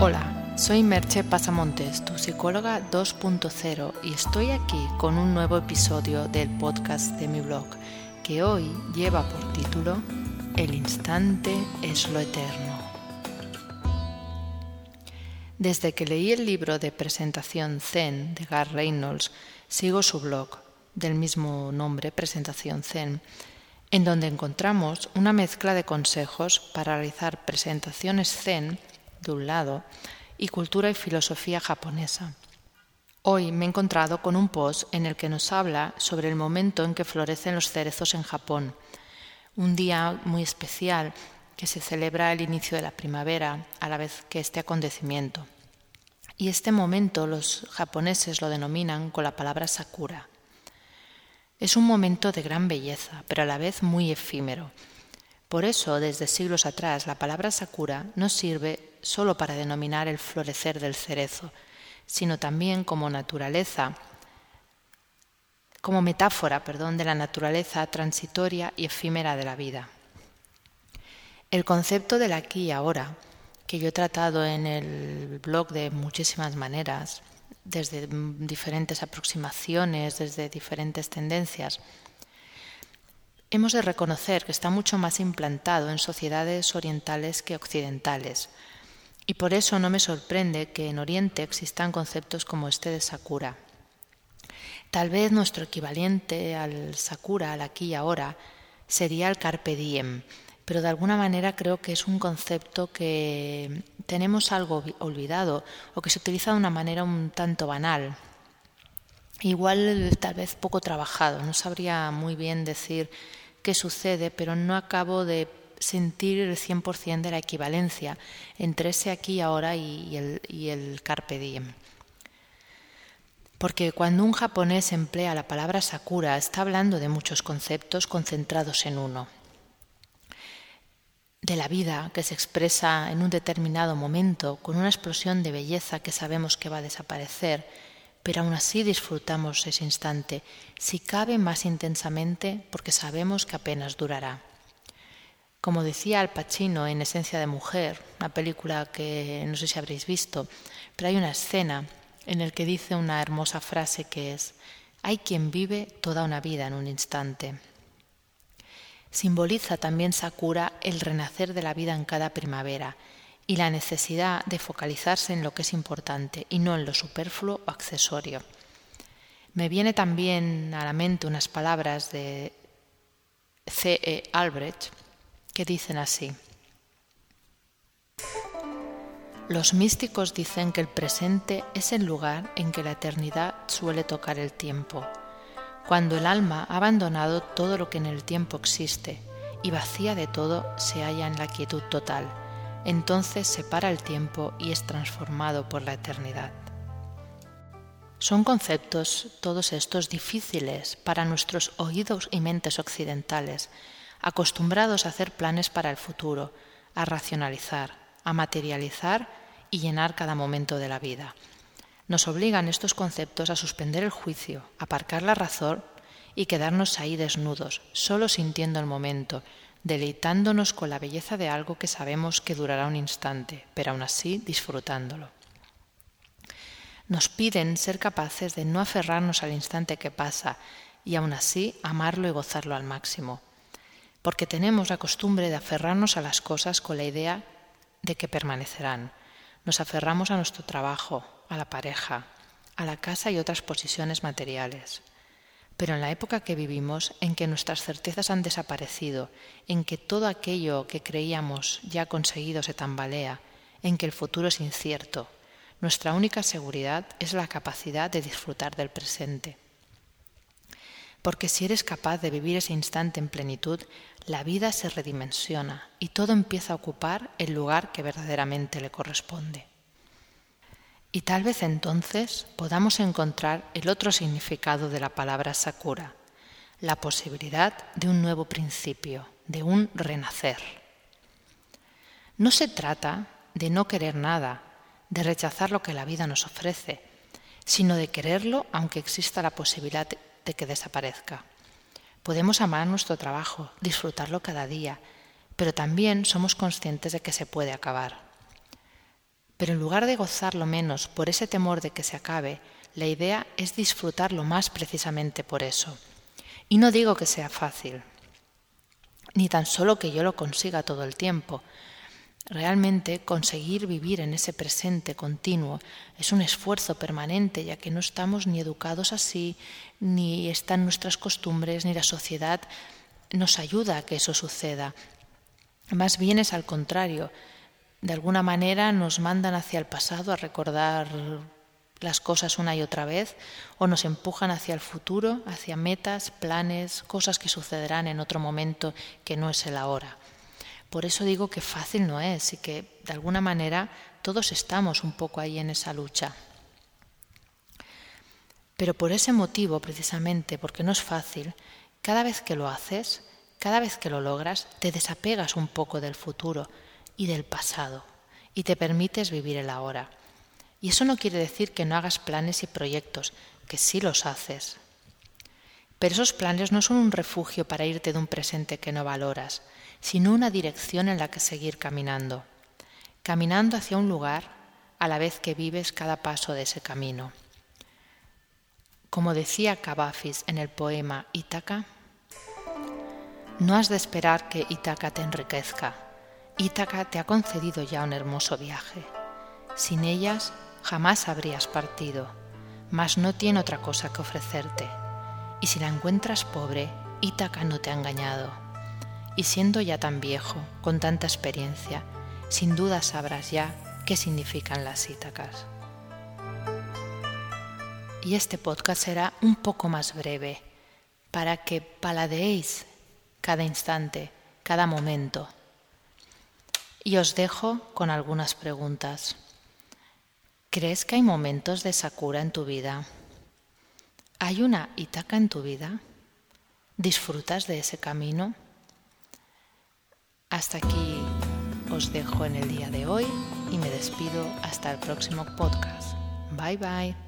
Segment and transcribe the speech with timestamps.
[0.00, 6.50] Hola, soy Merche Pasamontes, tu psicóloga 2.0 y estoy aquí con un nuevo episodio del
[6.58, 7.66] podcast de mi blog
[8.24, 10.02] que hoy lleva por título
[10.56, 12.78] El instante es lo eterno.
[15.58, 19.30] Desde que leí el libro de presentación Zen de Gar Reynolds,
[19.68, 20.58] sigo su blog
[20.96, 23.20] del mismo nombre, Presentación Zen,
[23.92, 28.78] en donde encontramos una mezcla de consejos para realizar presentaciones zen,
[29.24, 29.82] de un lado,
[30.38, 32.34] y cultura y filosofía japonesa.
[33.22, 36.84] Hoy me he encontrado con un post en el que nos habla sobre el momento
[36.84, 38.74] en que florecen los cerezos en Japón,
[39.56, 41.14] un día muy especial
[41.56, 45.46] que se celebra el inicio de la primavera a la vez que este acontecimiento.
[46.36, 50.28] Y este momento los japoneses lo denominan con la palabra sakura.
[51.60, 54.72] Es un momento de gran belleza, pero a la vez muy efímero.
[55.48, 60.80] Por eso, desde siglos atrás, la palabra sakura no sirve solo para denominar el florecer
[60.80, 61.52] del cerezo,
[62.06, 63.94] sino también como naturaleza,
[65.80, 69.88] como metáfora, perdón, de la naturaleza transitoria y efímera de la vida.
[71.50, 73.16] El concepto del aquí y ahora,
[73.66, 77.22] que yo he tratado en el blog de muchísimas maneras,
[77.64, 81.80] desde diferentes aproximaciones, desde diferentes tendencias,
[83.50, 88.48] hemos de reconocer que está mucho más implantado en sociedades orientales que occidentales.
[89.26, 93.56] Y por eso no me sorprende que en Oriente existan conceptos como este de Sakura.
[94.90, 98.36] Tal vez nuestro equivalente al Sakura, al aquí y ahora,
[98.86, 100.22] sería el Carpe Diem,
[100.64, 105.64] pero de alguna manera creo que es un concepto que tenemos algo olvidado
[105.94, 108.16] o que se utiliza de una manera un tanto banal.
[109.40, 113.10] Igual tal vez poco trabajado, no sabría muy bien decir
[113.62, 115.48] qué sucede, pero no acabo de
[115.84, 118.18] sentir el 100% de la equivalencia
[118.58, 121.74] entre ese aquí ahora y el, y el carpe diem.
[123.58, 128.98] Porque cuando un japonés emplea la palabra sakura está hablando de muchos conceptos concentrados en
[128.98, 129.28] uno
[131.44, 136.00] de la vida que se expresa en un determinado momento con una explosión de belleza
[136.00, 137.68] que sabemos que va a desaparecer,
[138.22, 140.42] pero aún así disfrutamos ese instante,
[140.78, 144.40] si cabe más intensamente porque sabemos que apenas durará.
[145.64, 150.04] Como decía Al Pacino en Esencia de Mujer, una película que no sé si habréis
[150.04, 150.46] visto,
[150.94, 151.86] pero hay una escena
[152.26, 154.52] en la que dice una hermosa frase que es,
[155.00, 157.54] hay quien vive toda una vida en un instante
[159.10, 162.96] simboliza también Sakura el renacer de la vida en cada primavera
[163.46, 167.62] y la necesidad de focalizarse en lo que es importante y no en lo superfluo
[167.64, 168.42] o accesorio.
[169.54, 172.52] Me viene también a la mente unas palabras de
[173.66, 174.00] C.
[174.02, 174.24] E.
[174.32, 175.03] Albrecht
[175.54, 176.34] que dicen así.
[179.48, 184.38] Los místicos dicen que el presente es el lugar en que la eternidad suele tocar
[184.38, 185.06] el tiempo
[185.86, 189.20] cuando el alma ha abandonado todo lo que en el tiempo existe
[189.62, 192.26] y vacía de todo se halla en la quietud total,
[192.84, 196.52] entonces se para el tiempo y es transformado por la eternidad.
[198.18, 203.68] Son conceptos todos estos difíciles para nuestros oídos y mentes occidentales,
[204.24, 206.50] acostumbrados a hacer planes para el futuro,
[206.94, 207.90] a racionalizar,
[208.24, 209.28] a materializar
[209.70, 211.34] y llenar cada momento de la vida.
[212.08, 215.84] Nos obligan estos conceptos a suspender el juicio, aparcar la razón
[216.34, 219.42] y quedarnos ahí desnudos, solo sintiendo el momento,
[219.82, 224.38] deleitándonos con la belleza de algo que sabemos que durará un instante, pero aún así
[224.38, 225.28] disfrutándolo.
[227.08, 230.56] Nos piden ser capaces de no aferrarnos al instante que pasa
[231.04, 233.42] y aún así amarlo y gozarlo al máximo,
[234.24, 237.44] porque tenemos la costumbre de aferrarnos a las cosas con la idea
[238.00, 239.12] de que permanecerán.
[239.66, 242.24] Nos aferramos a nuestro trabajo, a la pareja,
[242.74, 245.02] a la casa y otras posiciones materiales.
[245.76, 249.28] Pero en la época que vivimos, en que nuestras certezas han desaparecido,
[249.68, 253.40] en que todo aquello que creíamos ya conseguido se tambalea,
[253.82, 255.28] en que el futuro es incierto,
[255.82, 259.58] nuestra única seguridad es la capacidad de disfrutar del presente.
[261.24, 263.80] Porque si eres capaz de vivir ese instante en plenitud,
[264.26, 269.64] la vida se redimensiona y todo empieza a ocupar el lugar que verdaderamente le corresponde.
[271.12, 276.14] Y tal vez entonces podamos encontrar el otro significado de la palabra Sakura,
[276.80, 280.58] la posibilidad de un nuevo principio, de un renacer.
[282.36, 284.60] No se trata de no querer nada,
[285.08, 287.00] de rechazar lo que la vida nos ofrece,
[287.64, 290.06] sino de quererlo aunque exista la posibilidad
[290.44, 291.44] de que desaparezca.
[292.22, 294.98] Podemos amar nuestro trabajo, disfrutarlo cada día,
[295.56, 298.18] pero también somos conscientes de que se puede acabar.
[299.56, 302.60] Pero en lugar de gozarlo menos por ese temor de que se acabe,
[302.94, 305.96] la idea es disfrutarlo más precisamente por eso.
[306.68, 308.02] Y no digo que sea fácil,
[309.34, 311.62] ni tan solo que yo lo consiga todo el tiempo.
[312.46, 315.80] Realmente conseguir vivir en ese presente continuo
[316.18, 319.56] es un esfuerzo permanente, ya que no estamos ni educados así,
[319.98, 322.60] ni están nuestras costumbres, ni la sociedad
[323.30, 324.94] nos ayuda a que eso suceda.
[325.90, 327.30] Más bien es al contrario.
[328.02, 331.08] De alguna manera nos mandan hacia el pasado a recordar
[332.00, 333.36] las cosas una y otra vez
[333.78, 338.92] o nos empujan hacia el futuro, hacia metas, planes, cosas que sucederán en otro momento
[339.24, 340.18] que no es el ahora.
[340.94, 343.90] Por eso digo que fácil no es y que de alguna manera
[344.22, 346.36] todos estamos un poco ahí en esa lucha.
[348.76, 351.52] Pero por ese motivo, precisamente, porque no es fácil,
[352.00, 353.24] cada vez que lo haces,
[353.58, 356.70] cada vez que lo logras, te desapegas un poco del futuro
[357.16, 358.04] y del pasado
[358.54, 360.10] y te permites vivir el ahora.
[360.80, 363.32] Y eso no quiere decir que no hagas planes y proyectos,
[363.66, 364.76] que sí los haces.
[365.98, 369.62] Pero esos planes no son un refugio para irte de un presente que no valoras,
[370.04, 372.44] sino una dirección en la que seguir caminando,
[373.22, 374.44] caminando hacia un lugar
[374.98, 377.32] a la vez que vives cada paso de ese camino.
[379.08, 381.86] Como decía Cavafis en el poema Ítaca,
[383.60, 385.94] no has de esperar que Ítaca te enriquezca.
[386.58, 389.02] Ítaca te ha concedido ya un hermoso viaje.
[389.74, 390.52] Sin ellas
[390.82, 392.28] jamás habrías partido,
[392.90, 394.86] mas no tiene otra cosa que ofrecerte.
[395.62, 396.90] Y si la encuentras pobre,
[397.22, 398.64] Ítaca no te ha engañado.
[399.36, 402.04] Y siendo ya tan viejo, con tanta experiencia,
[402.48, 403.74] sin duda sabrás ya
[404.06, 405.66] qué significan las Ítacas.
[408.22, 410.62] Y este podcast será un poco más breve,
[411.30, 412.86] para que paladeéis
[413.40, 414.30] cada instante,
[414.62, 415.48] cada momento.
[417.02, 419.36] Y os dejo con algunas preguntas.
[420.70, 423.04] ¿Crees que hay momentos de Sakura en tu vida?
[424.38, 426.00] ¿Hay una Itaca en tu vida?
[426.96, 428.54] ¿Disfrutas de ese camino?
[430.54, 431.18] Hasta aquí
[431.90, 433.26] os dejo en el día de hoy
[433.72, 436.16] y me despido hasta el próximo podcast.
[436.52, 437.23] Bye bye.